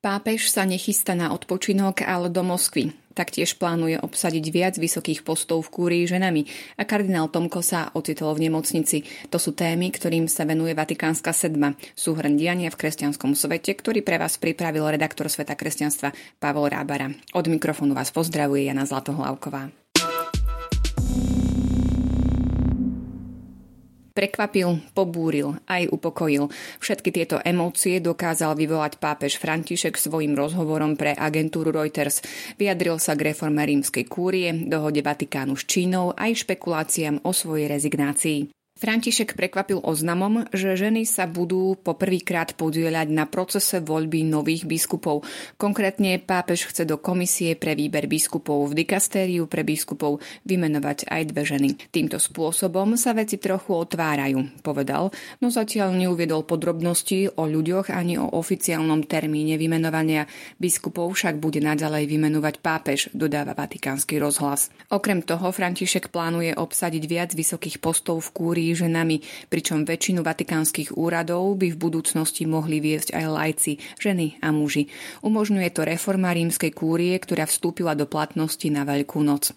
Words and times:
Pápež 0.00 0.48
sa 0.48 0.64
nechystá 0.64 1.12
na 1.12 1.28
odpočinok, 1.28 2.00
ale 2.08 2.32
do 2.32 2.40
Moskvy. 2.40 2.96
Taktiež 3.12 3.60
plánuje 3.60 4.00
obsadiť 4.00 4.44
viac 4.48 4.74
vysokých 4.80 5.20
postov 5.20 5.68
v 5.68 5.72
kúrii 5.76 6.04
ženami 6.08 6.48
a 6.80 6.88
kardinál 6.88 7.28
Tomko 7.28 7.60
sa 7.60 7.92
ocitol 7.92 8.32
v 8.32 8.48
nemocnici. 8.48 9.04
To 9.28 9.36
sú 9.36 9.52
témy, 9.52 9.92
ktorým 9.92 10.24
sa 10.24 10.48
venuje 10.48 10.72
Vatikánska 10.72 11.36
sedma. 11.36 11.76
Sú 11.92 12.16
diania 12.16 12.72
v 12.72 12.80
kresťanskom 12.80 13.36
svete, 13.36 13.76
ktorý 13.76 14.00
pre 14.00 14.16
vás 14.16 14.40
pripravil 14.40 14.88
redaktor 14.88 15.28
Sveta 15.28 15.52
kresťanstva 15.52 16.16
Pavol 16.40 16.72
Rábara. 16.72 17.12
Od 17.36 17.44
mikrofónu 17.44 17.92
vás 17.92 18.08
pozdravuje 18.08 18.72
Jana 18.72 18.88
Zlatohlavková. 18.88 19.68
Prekvapil, 24.10 24.82
pobúril, 24.92 25.56
aj 25.70 25.86
upokojil. 25.88 26.50
Všetky 26.82 27.14
tieto 27.14 27.36
emócie 27.40 28.02
dokázal 28.02 28.58
vyvolať 28.58 28.98
pápež 28.98 29.38
František 29.38 29.94
svojim 29.94 30.34
rozhovorom 30.34 30.98
pre 30.98 31.14
agentúru 31.14 31.70
Reuters. 31.70 32.18
Vyjadril 32.58 32.98
sa 32.98 33.14
k 33.14 33.30
reforme 33.30 33.62
rímskej 33.62 34.04
kúrie, 34.10 34.50
dohode 34.66 35.00
Vatikánu 35.00 35.54
s 35.54 35.64
Čínou 35.64 36.10
aj 36.18 36.42
špekuláciám 36.42 37.22
o 37.22 37.30
svojej 37.30 37.70
rezignácii. 37.70 38.59
František 38.80 39.36
prekvapil 39.36 39.84
oznamom, 39.84 40.48
že 40.56 40.72
ženy 40.72 41.04
sa 41.04 41.28
budú 41.28 41.76
poprvýkrát 41.76 42.56
podieľať 42.56 43.12
na 43.12 43.28
procese 43.28 43.76
voľby 43.76 44.24
nových 44.24 44.64
biskupov. 44.64 45.20
Konkrétne 45.60 46.16
pápež 46.16 46.64
chce 46.72 46.88
do 46.88 46.96
komisie 46.96 47.60
pre 47.60 47.76
výber 47.76 48.08
biskupov 48.08 48.72
v 48.72 48.80
dikastériu 48.80 49.44
pre 49.52 49.68
biskupov 49.68 50.24
vymenovať 50.48 51.12
aj 51.12 51.22
dve 51.28 51.42
ženy. 51.44 51.68
Týmto 51.92 52.16
spôsobom 52.16 52.96
sa 52.96 53.12
veci 53.12 53.36
trochu 53.36 53.76
otvárajú, 53.76 54.64
povedal, 54.64 55.12
no 55.44 55.52
zatiaľ 55.52 56.00
neuviedol 56.00 56.48
podrobnosti 56.48 57.36
o 57.36 57.44
ľuďoch 57.44 57.92
ani 57.92 58.16
o 58.16 58.32
oficiálnom 58.32 59.04
termíne 59.04 59.60
vymenovania. 59.60 60.24
Biskupov 60.56 61.20
však 61.20 61.36
bude 61.36 61.60
naďalej 61.60 62.08
vymenovať 62.08 62.64
pápež, 62.64 63.12
dodáva 63.12 63.52
Vatikánsky 63.52 64.16
rozhlas. 64.16 64.72
Okrem 64.88 65.20
toho 65.20 65.52
František 65.52 66.08
plánuje 66.08 66.56
obsadiť 66.56 67.04
viac 67.04 67.30
vysokých 67.36 67.76
postov 67.76 68.24
v 68.24 68.32
kúrii 68.32 68.69
ženami, 68.74 69.22
pričom 69.48 69.88
väčšinu 69.88 70.20
vatikánskych 70.26 70.96
úradov 70.96 71.56
by 71.60 71.72
v 71.74 71.80
budúcnosti 71.80 72.44
mohli 72.44 72.82
viesť 72.82 73.14
aj 73.14 73.24
lajci, 73.26 73.72
ženy 73.98 74.40
a 74.40 74.50
muži. 74.50 74.90
Umožňuje 75.22 75.68
to 75.72 75.86
reforma 75.86 76.34
rímskej 76.34 76.72
kúrie, 76.74 77.14
ktorá 77.16 77.46
vstúpila 77.46 77.94
do 77.94 78.04
platnosti 78.04 78.66
na 78.70 78.82
Veľkú 78.82 79.20
noc. 79.22 79.52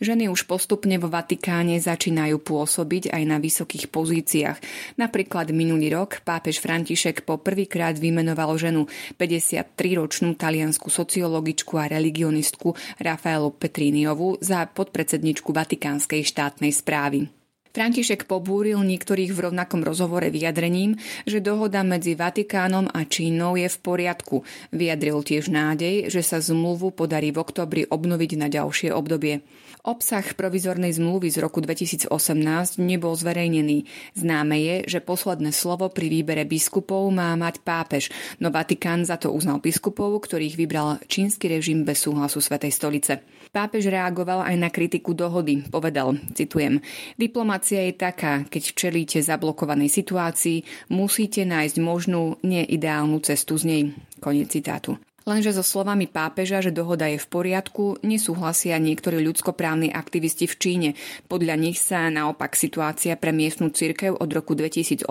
Ženy 0.00 0.32
už 0.32 0.48
postupne 0.48 0.96
vo 0.96 1.12
Vatikáne 1.12 1.76
začínajú 1.78 2.40
pôsobiť 2.40 3.12
aj 3.12 3.22
na 3.28 3.36
vysokých 3.38 3.92
pozíciách. 3.92 4.58
Napríklad 4.96 5.52
minulý 5.52 5.92
rok 5.92 6.24
pápež 6.24 6.58
František 6.64 7.22
po 7.28 7.38
prvýkrát 7.38 7.94
vymenoval 7.94 8.56
ženu 8.56 8.88
53-ročnú 9.20 10.34
taliansku 10.34 10.88
sociologičku 10.88 11.76
a 11.76 11.90
religionistku 11.90 12.74
Rafaelu 13.00 13.50
Petriniovu 13.54 14.40
za 14.40 14.64
podpredsedničku 14.66 15.52
Vatikánskej 15.52 16.22
štátnej 16.24 16.72
správy. 16.72 17.43
František 17.74 18.30
pobúril 18.30 18.78
niektorých 18.86 19.34
v 19.34 19.50
rovnakom 19.50 19.82
rozhovore 19.82 20.30
vyjadrením, 20.30 20.94
že 21.26 21.42
dohoda 21.42 21.82
medzi 21.82 22.14
Vatikánom 22.14 22.86
a 22.86 23.02
Čínou 23.02 23.58
je 23.58 23.66
v 23.66 23.78
poriadku. 23.82 24.46
Vyjadril 24.70 25.18
tiež 25.26 25.50
nádej, 25.50 26.06
že 26.06 26.22
sa 26.22 26.38
zmluvu 26.38 26.94
podarí 26.94 27.34
v 27.34 27.42
oktobri 27.42 27.82
obnoviť 27.90 28.30
na 28.38 28.46
ďalšie 28.46 28.94
obdobie. 28.94 29.42
Obsah 29.84 30.22
provizornej 30.22 30.94
zmluvy 30.96 31.34
z 31.34 31.42
roku 31.42 31.58
2018 31.60 32.08
nebol 32.78 33.12
zverejnený. 33.12 33.84
Známe 34.16 34.56
je, 34.56 34.76
že 34.88 35.04
posledné 35.04 35.50
slovo 35.50 35.90
pri 35.90 36.08
výbere 36.08 36.46
biskupov 36.48 37.10
má 37.10 37.34
mať 37.34 37.60
pápež, 37.60 38.08
no 38.38 38.54
Vatikán 38.54 39.02
za 39.02 39.18
to 39.20 39.34
uznal 39.34 39.58
biskupov, 39.60 40.24
ktorých 40.24 40.56
vybral 40.56 41.02
čínsky 41.10 41.50
režim 41.50 41.82
bez 41.82 42.00
súhlasu 42.00 42.38
Svetej 42.40 42.72
stolice. 42.72 43.20
Pápež 43.52 43.92
reagoval 43.92 44.42
aj 44.42 44.56
na 44.56 44.72
kritiku 44.72 45.12
dohody. 45.12 45.62
Povedal, 45.68 46.16
citujem, 46.32 46.80
diplomácia 47.64 47.88
je 47.88 47.96
taká, 47.96 48.44
keď 48.44 48.62
čelíte 48.76 49.18
zablokovanej 49.24 49.88
situácii, 49.88 50.92
musíte 50.92 51.48
nájsť 51.48 51.76
možnú, 51.80 52.36
neideálnu 52.44 53.24
cestu 53.24 53.56
z 53.56 53.64
nej. 53.64 53.82
Koniec 54.20 54.52
citátu. 54.52 55.00
Lenže 55.24 55.56
so 55.56 55.64
slovami 55.64 56.04
pápeža, 56.04 56.60
že 56.60 56.76
dohoda 56.76 57.08
je 57.08 57.16
v 57.16 57.24
poriadku, 57.24 58.04
nesúhlasia 58.04 58.76
niektorí 58.76 59.24
ľudskoprávni 59.24 59.88
aktivisti 59.96 60.44
v 60.44 60.54
Číne. 60.60 60.90
Podľa 61.32 61.56
nich 61.56 61.80
sa 61.80 62.12
naopak 62.12 62.52
situácia 62.52 63.16
pre 63.16 63.32
miestnu 63.32 63.72
cirkev 63.72 64.20
od 64.20 64.28
roku 64.28 64.52
2018 64.52 65.08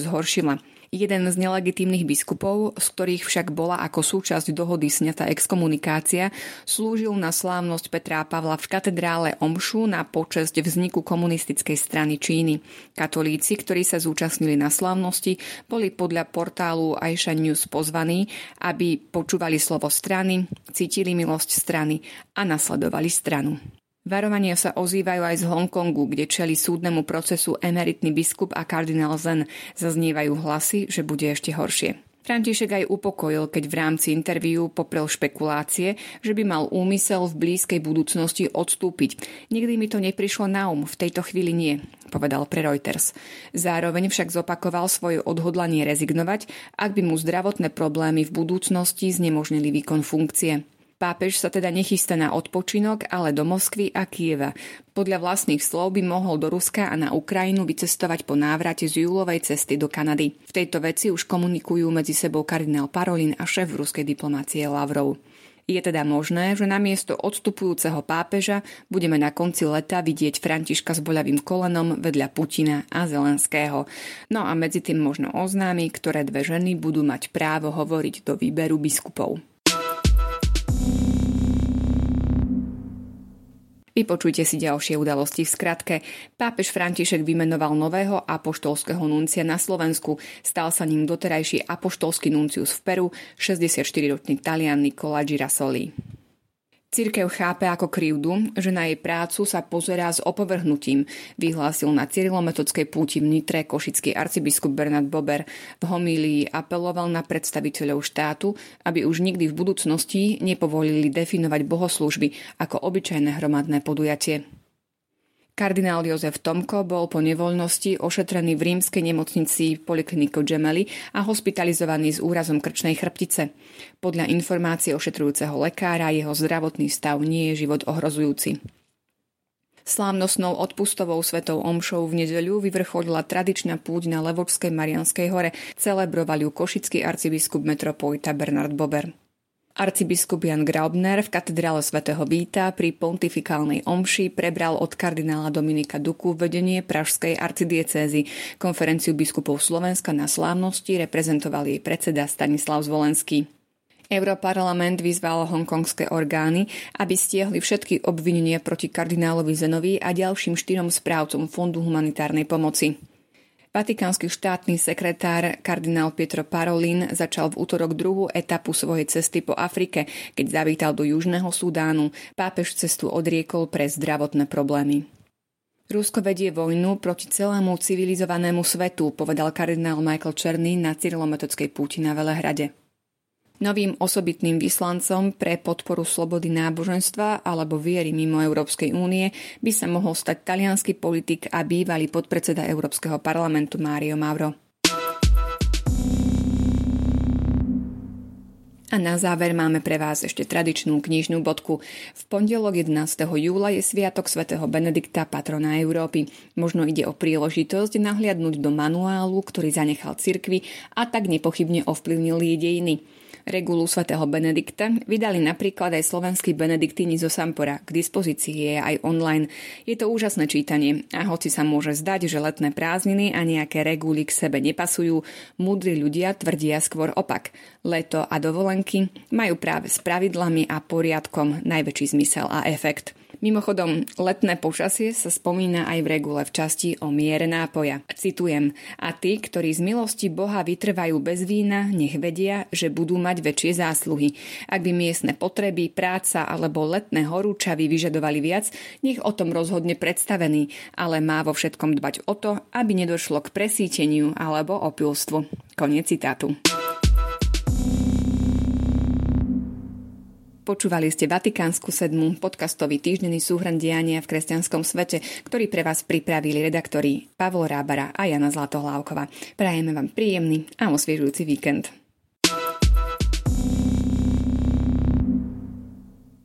zhoršila. 0.00 0.56
Jeden 0.90 1.22
z 1.30 1.38
nelegitímnych 1.38 2.02
biskupov, 2.02 2.74
z 2.74 2.86
ktorých 2.90 3.22
však 3.22 3.54
bola 3.54 3.78
ako 3.78 4.02
súčasť 4.02 4.50
dohody 4.50 4.90
sňatá 4.90 5.30
exkomunikácia, 5.30 6.34
slúžil 6.66 7.14
na 7.14 7.30
slávnosť 7.30 7.94
Petra 7.94 8.26
Pavla 8.26 8.58
v 8.58 8.66
katedrále 8.66 9.38
Omšu 9.38 9.86
na 9.86 10.02
počesť 10.02 10.58
vzniku 10.58 11.06
komunistickej 11.06 11.78
strany 11.78 12.18
Číny. 12.18 12.58
Katolíci, 12.98 13.54
ktorí 13.54 13.86
sa 13.86 14.02
zúčastnili 14.02 14.58
na 14.58 14.66
slávnosti, 14.66 15.38
boli 15.70 15.94
podľa 15.94 16.26
portálu 16.26 16.98
Aisha 16.98 17.38
News 17.38 17.70
pozvaní, 17.70 18.26
aby 18.58 18.98
počúvali 18.98 19.62
slovo 19.62 19.86
strany, 19.94 20.50
cítili 20.74 21.14
milosť 21.14 21.54
strany 21.54 22.02
a 22.34 22.42
nasledovali 22.42 23.06
stranu. 23.06 23.62
Varovania 24.10 24.58
sa 24.58 24.74
ozývajú 24.74 25.22
aj 25.22 25.36
z 25.38 25.44
Hongkongu, 25.46 26.10
kde 26.10 26.26
čeli 26.26 26.58
súdnemu 26.58 27.06
procesu 27.06 27.54
emeritný 27.62 28.10
biskup 28.10 28.50
a 28.58 28.66
kardinál 28.66 29.14
Zen. 29.14 29.46
Zaznievajú 29.78 30.34
hlasy, 30.34 30.90
že 30.90 31.06
bude 31.06 31.30
ešte 31.30 31.54
horšie. 31.54 31.94
František 32.26 32.70
aj 32.74 32.84
upokojil, 32.90 33.46
keď 33.46 33.64
v 33.70 33.74
rámci 33.78 34.08
interviu 34.10 34.66
poprel 34.66 35.06
špekulácie, 35.06 35.94
že 36.26 36.32
by 36.34 36.42
mal 36.42 36.66
úmysel 36.74 37.30
v 37.30 37.38
blízkej 37.38 37.80
budúcnosti 37.80 38.50
odstúpiť. 38.50 39.22
Nikdy 39.54 39.74
mi 39.78 39.86
to 39.86 40.02
neprišlo 40.02 40.50
na 40.50 40.68
um, 40.68 40.84
v 40.84 40.98
tejto 40.98 41.22
chvíli 41.22 41.54
nie, 41.54 41.78
povedal 42.10 42.50
pre 42.50 42.66
Reuters. 42.66 43.14
Zároveň 43.54 44.10
však 44.10 44.34
zopakoval 44.34 44.90
svoje 44.90 45.22
odhodlanie 45.22 45.86
rezignovať, 45.86 46.50
ak 46.76 46.98
by 46.98 47.02
mu 47.06 47.14
zdravotné 47.14 47.70
problémy 47.70 48.26
v 48.26 48.34
budúcnosti 48.34 49.06
znemožnili 49.14 49.70
výkon 49.70 50.02
funkcie. 50.02 50.66
Pápež 51.00 51.40
sa 51.40 51.48
teda 51.48 51.72
nechystá 51.72 52.12
na 52.12 52.36
odpočinok, 52.36 53.08
ale 53.08 53.32
do 53.32 53.40
Moskvy 53.40 53.88
a 53.96 54.04
Kieva. 54.04 54.52
Podľa 54.92 55.16
vlastných 55.16 55.64
slov 55.64 55.96
by 55.96 56.04
mohol 56.04 56.36
do 56.36 56.52
Ruska 56.52 56.92
a 56.92 56.94
na 57.00 57.16
Ukrajinu 57.16 57.64
vycestovať 57.64 58.28
po 58.28 58.36
návrate 58.36 58.84
z 58.84 59.08
júlovej 59.08 59.40
cesty 59.40 59.80
do 59.80 59.88
Kanady. 59.88 60.36
V 60.44 60.52
tejto 60.52 60.76
veci 60.84 61.08
už 61.08 61.24
komunikujú 61.24 61.88
medzi 61.88 62.12
sebou 62.12 62.44
kardinál 62.44 62.92
Parolin 62.92 63.32
a 63.40 63.48
šéf 63.48 63.72
ruskej 63.72 64.04
diplomácie 64.04 64.68
Lavrov. 64.68 65.16
Je 65.64 65.80
teda 65.80 66.04
možné, 66.04 66.52
že 66.52 66.68
namiesto 66.68 67.16
odstupujúceho 67.16 68.04
pápeža 68.04 68.60
budeme 68.92 69.16
na 69.16 69.32
konci 69.32 69.64
leta 69.64 70.04
vidieť 70.04 70.36
Františka 70.36 70.92
s 70.92 71.00
boľavým 71.00 71.40
kolenom 71.40 71.96
vedľa 71.96 72.28
Putina 72.28 72.84
a 72.92 73.08
Zelenského. 73.08 73.88
No 74.28 74.44
a 74.44 74.52
medzi 74.52 74.84
tým 74.84 75.00
možno 75.00 75.32
oznámi, 75.32 75.88
ktoré 75.88 76.28
dve 76.28 76.44
ženy 76.44 76.76
budú 76.76 77.00
mať 77.00 77.32
právo 77.32 77.72
hovoriť 77.72 78.28
do 78.28 78.36
výberu 78.36 78.76
biskupov. 78.76 79.40
Vypočujte 84.00 84.48
si 84.48 84.56
ďalšie 84.56 84.96
udalosti 84.96 85.44
v 85.44 85.52
skratke. 85.52 85.94
Pápež 86.40 86.72
František 86.72 87.20
vymenoval 87.20 87.76
nového 87.76 88.24
apoštolského 88.24 89.04
nuncia 89.04 89.44
na 89.44 89.60
Slovensku. 89.60 90.16
Stal 90.40 90.72
sa 90.72 90.88
ním 90.88 91.04
doterajší 91.04 91.68
apoštolský 91.68 92.32
nuncius 92.32 92.72
v 92.72 92.80
Peru, 92.80 93.06
64-ročný 93.36 94.40
talian 94.40 94.80
Nicola 94.80 95.20
Girasoli. 95.20 96.09
Cirkev 96.90 97.30
chápe 97.30 97.70
ako 97.70 97.86
krivdu, 97.86 98.50
že 98.58 98.74
na 98.74 98.90
jej 98.90 98.98
prácu 98.98 99.46
sa 99.46 99.62
pozerá 99.62 100.10
s 100.10 100.18
opovrhnutím, 100.18 101.06
vyhlásil 101.38 101.86
na 101.94 102.02
cyrilometodskej 102.02 102.90
púti 102.90 103.22
v 103.22 103.30
Nitre 103.30 103.62
košický 103.62 104.10
arcibiskup 104.10 104.74
Bernard 104.74 105.06
Bober. 105.06 105.46
V 105.78 105.84
homílii 105.86 106.50
apeloval 106.50 107.06
na 107.06 107.22
predstaviteľov 107.22 108.02
štátu, 108.02 108.58
aby 108.82 109.06
už 109.06 109.22
nikdy 109.22 109.46
v 109.46 109.54
budúcnosti 109.54 110.42
nepovolili 110.42 111.14
definovať 111.14 111.62
bohoslužby 111.62 112.58
ako 112.58 112.82
obyčajné 112.82 113.38
hromadné 113.38 113.86
podujatie. 113.86 114.59
Kardinál 115.60 116.08
Jozef 116.08 116.40
Tomko 116.40 116.88
bol 116.88 117.04
po 117.12 117.20
nevoľnosti 117.20 118.00
ošetrený 118.00 118.56
v 118.56 118.64
rímskej 118.64 119.04
nemocnici 119.04 119.76
Polikliniko 119.76 120.40
Gemelli 120.40 120.88
a 121.12 121.20
hospitalizovaný 121.20 122.16
s 122.16 122.24
úrazom 122.24 122.64
krčnej 122.64 122.96
chrbtice. 122.96 123.52
Podľa 124.00 124.32
informácie 124.32 124.96
ošetrujúceho 124.96 125.52
lekára 125.60 126.16
jeho 126.16 126.32
zdravotný 126.32 126.88
stav 126.88 127.20
nie 127.20 127.52
je 127.52 127.68
život 127.68 127.84
ohrozujúci. 127.84 128.56
Slávnostnou 129.84 130.56
odpustovou 130.56 131.20
svetou 131.20 131.60
omšou 131.60 132.08
v 132.08 132.24
nedeľu 132.24 132.64
vyvrcholila 132.64 133.20
tradičná 133.20 133.76
púť 133.76 134.08
na 134.08 134.24
Levočskej 134.24 134.72
Marianskej 134.72 135.28
hore. 135.28 135.52
Celebroval 135.76 136.40
ju 136.40 136.56
košický 136.56 137.04
arcibiskup 137.04 137.60
metropolita 137.68 138.32
Bernard 138.32 138.72
Bober. 138.72 139.12
Arcibiskup 139.80 140.44
Jan 140.44 140.68
Graubner 140.68 141.24
v 141.24 141.32
katedrále 141.32 141.80
svätého 141.80 142.20
Víta 142.28 142.68
pri 142.68 142.92
pontifikálnej 142.92 143.80
omši 143.88 144.28
prebral 144.28 144.76
od 144.76 144.92
kardinála 144.92 145.48
Dominika 145.48 145.96
Duku 145.96 146.36
vedenie 146.36 146.84
Pražskej 146.84 147.40
arcidiecézy. 147.40 148.28
Konferenciu 148.60 149.16
biskupov 149.16 149.64
Slovenska 149.64 150.12
na 150.12 150.28
slávnosti 150.28 151.00
reprezentoval 151.00 151.64
jej 151.64 151.80
predseda 151.80 152.28
Stanislav 152.28 152.84
Zvolenský. 152.84 153.48
Europarlament 154.12 155.00
vyzval 155.00 155.48
hongkongské 155.48 156.12
orgány, 156.12 156.68
aby 157.00 157.16
stiehli 157.16 157.56
všetky 157.64 158.04
obvinenia 158.04 158.60
proti 158.60 158.92
kardinálovi 158.92 159.56
Zenovi 159.56 159.96
a 159.96 160.12
ďalším 160.12 160.60
štyrom 160.60 160.92
správcom 160.92 161.48
Fondu 161.48 161.80
humanitárnej 161.80 162.44
pomoci. 162.44 163.00
Vatikánsky 163.70 164.26
štátny 164.26 164.82
sekretár 164.82 165.62
kardinál 165.62 166.10
Pietro 166.10 166.42
Parolin 166.42 167.06
začal 167.14 167.54
v 167.54 167.62
útorok 167.62 167.94
druhú 167.94 168.26
etapu 168.34 168.74
svojej 168.74 169.06
cesty 169.06 169.46
po 169.46 169.54
Afrike, 169.54 170.10
keď 170.34 170.46
zavítal 170.50 170.90
do 170.90 171.06
Južného 171.06 171.46
Sudánu. 171.54 172.10
Pápež 172.34 172.74
cestu 172.74 173.06
odriekol 173.06 173.70
pre 173.70 173.86
zdravotné 173.86 174.50
problémy. 174.50 175.06
Rusko 175.86 176.18
vedie 176.18 176.50
vojnu 176.50 176.98
proti 176.98 177.30
celému 177.30 177.78
civilizovanému 177.78 178.66
svetu, 178.66 179.14
povedal 179.14 179.54
kardinál 179.54 180.02
Michael 180.02 180.34
Černý 180.34 180.74
na 180.74 180.90
cyrilometockej 180.98 181.70
púti 181.70 182.02
na 182.02 182.10
Velehrade. 182.10 182.74
Novým 183.60 183.92
osobitným 184.00 184.56
vyslancom 184.56 185.36
pre 185.36 185.60
podporu 185.60 186.00
slobody 186.00 186.48
náboženstva 186.48 187.44
alebo 187.44 187.76
viery 187.76 188.08
mimo 188.08 188.40
Európskej 188.40 188.96
únie 188.96 189.36
by 189.60 189.68
sa 189.68 189.84
mohol 189.84 190.16
stať 190.16 190.48
talianský 190.48 190.96
politik 190.96 191.44
a 191.52 191.60
bývalý 191.60 192.08
podpredseda 192.08 192.64
Európskeho 192.64 193.20
parlamentu 193.20 193.76
Mário 193.76 194.16
Mauro. 194.16 194.56
A 198.90 198.96
na 198.96 199.20
záver 199.20 199.52
máme 199.52 199.84
pre 199.84 200.00
vás 200.00 200.24
ešte 200.24 200.48
tradičnú 200.48 200.96
knižnú 200.96 201.44
bodku. 201.44 201.84
V 202.16 202.22
pondelok 202.32 202.80
11. 202.80 203.28
júla 203.28 203.76
je 203.76 203.84
Sviatok 203.84 204.32
svätého 204.32 204.64
Benedikta, 204.72 205.28
patrona 205.28 205.76
Európy. 205.84 206.32
Možno 206.56 206.88
ide 206.88 207.04
o 207.04 207.12
príležitosť 207.12 208.00
nahliadnúť 208.00 208.56
do 208.56 208.72
manuálu, 208.72 209.36
ktorý 209.44 209.68
zanechal 209.68 210.16
cirkvi 210.16 210.64
a 210.96 211.04
tak 211.04 211.28
nepochybne 211.28 211.84
ovplyvnil 211.84 212.40
jej 212.40 212.56
dejiny. 212.56 212.94
Regulu 213.46 213.86
svätého 213.88 214.24
Benedikta 214.24 214.90
vydali 215.08 215.40
napríklad 215.40 215.94
aj 215.96 216.04
slovenskí 216.04 216.52
benediktíni 216.56 217.20
zo 217.20 217.28
Sampora. 217.28 217.80
K 217.84 217.90
dispozícii 217.92 218.56
je 218.56 218.74
aj 218.80 218.96
online. 219.06 219.46
Je 219.84 219.94
to 219.94 220.08
úžasné 220.08 220.48
čítanie 220.48 221.04
a 221.14 221.28
hoci 221.28 221.52
sa 221.52 221.62
môže 221.62 221.96
zdať, 221.96 222.26
že 222.26 222.42
letné 222.42 222.72
prázdniny 222.72 223.36
a 223.36 223.44
nejaké 223.46 223.84
reguly 223.86 224.24
k 224.26 224.34
sebe 224.34 224.58
nepasujú, 224.58 225.22
múdri 225.60 225.94
ľudia 226.00 226.32
tvrdia 226.34 226.80
skôr 226.80 227.12
opak. 227.12 227.52
Leto 227.84 228.24
a 228.24 228.36
dovolenky 228.40 229.12
majú 229.32 229.60
práve 229.60 229.92
s 229.92 230.00
pravidlami 230.00 230.68
a 230.68 230.80
poriadkom 230.80 231.62
najväčší 231.64 232.16
zmysel 232.16 232.48
a 232.48 232.64
efekt. 232.66 233.19
Mimochodom, 233.40 234.04
letné 234.20 234.60
počasie 234.60 235.16
sa 235.16 235.32
spomína 235.32 235.88
aj 235.88 236.04
v 236.04 236.10
regule 236.12 236.44
v 236.44 236.52
časti 236.52 237.00
o 237.00 237.08
miere 237.08 237.48
nápoja. 237.48 238.04
Citujem, 238.12 238.76
a 239.00 239.16
tí, 239.16 239.40
ktorí 239.40 239.72
z 239.72 239.80
milosti 239.80 240.28
Boha 240.28 240.60
vytrvajú 240.60 241.16
bez 241.24 241.48
vína, 241.48 241.88
nech 241.88 242.20
vedia, 242.20 242.68
že 242.68 242.92
budú 242.92 243.16
mať 243.16 243.40
väčšie 243.40 243.80
zásluhy. 243.80 244.36
Ak 244.68 244.84
by 244.84 244.92
miestne 244.92 245.32
potreby, 245.32 245.88
práca 245.88 246.44
alebo 246.44 246.84
letné 246.84 247.24
horúčavy 247.24 247.88
vyžadovali 247.88 248.44
viac, 248.44 248.68
nech 249.00 249.16
o 249.24 249.32
tom 249.32 249.56
rozhodne 249.56 249.96
predstavený, 249.96 250.68
ale 250.92 251.24
má 251.24 251.40
vo 251.40 251.56
všetkom 251.56 251.96
dbať 251.96 252.28
o 252.28 252.36
to, 252.36 252.60
aby 252.76 252.92
nedošlo 252.92 253.40
k 253.40 253.56
presíteniu 253.56 254.36
alebo 254.36 254.76
opilstvu. 254.76 255.48
Koniec 255.80 256.12
citátu. 256.12 256.60
Počúvali 260.70 261.10
ste 261.10 261.26
Vatikánsku 261.26 261.90
sedmu, 261.90 262.38
podcastový 262.38 263.02
týždenný 263.02 263.42
súhrn 263.42 263.74
diania 263.74 264.22
v 264.22 264.30
kresťanskom 264.30 264.86
svete, 264.86 265.18
ktorý 265.42 265.66
pre 265.66 265.82
vás 265.82 266.06
pripravili 266.06 266.62
redaktori 266.62 267.26
Pavol 267.26 267.66
Rábara 267.66 268.14
a 268.14 268.30
Jana 268.30 268.54
Zlatohlávkova. 268.54 269.26
Prajeme 269.58 269.90
vám 269.90 270.14
príjemný 270.14 270.70
a 270.78 270.94
osviežujúci 270.94 271.42
víkend. 271.42 271.99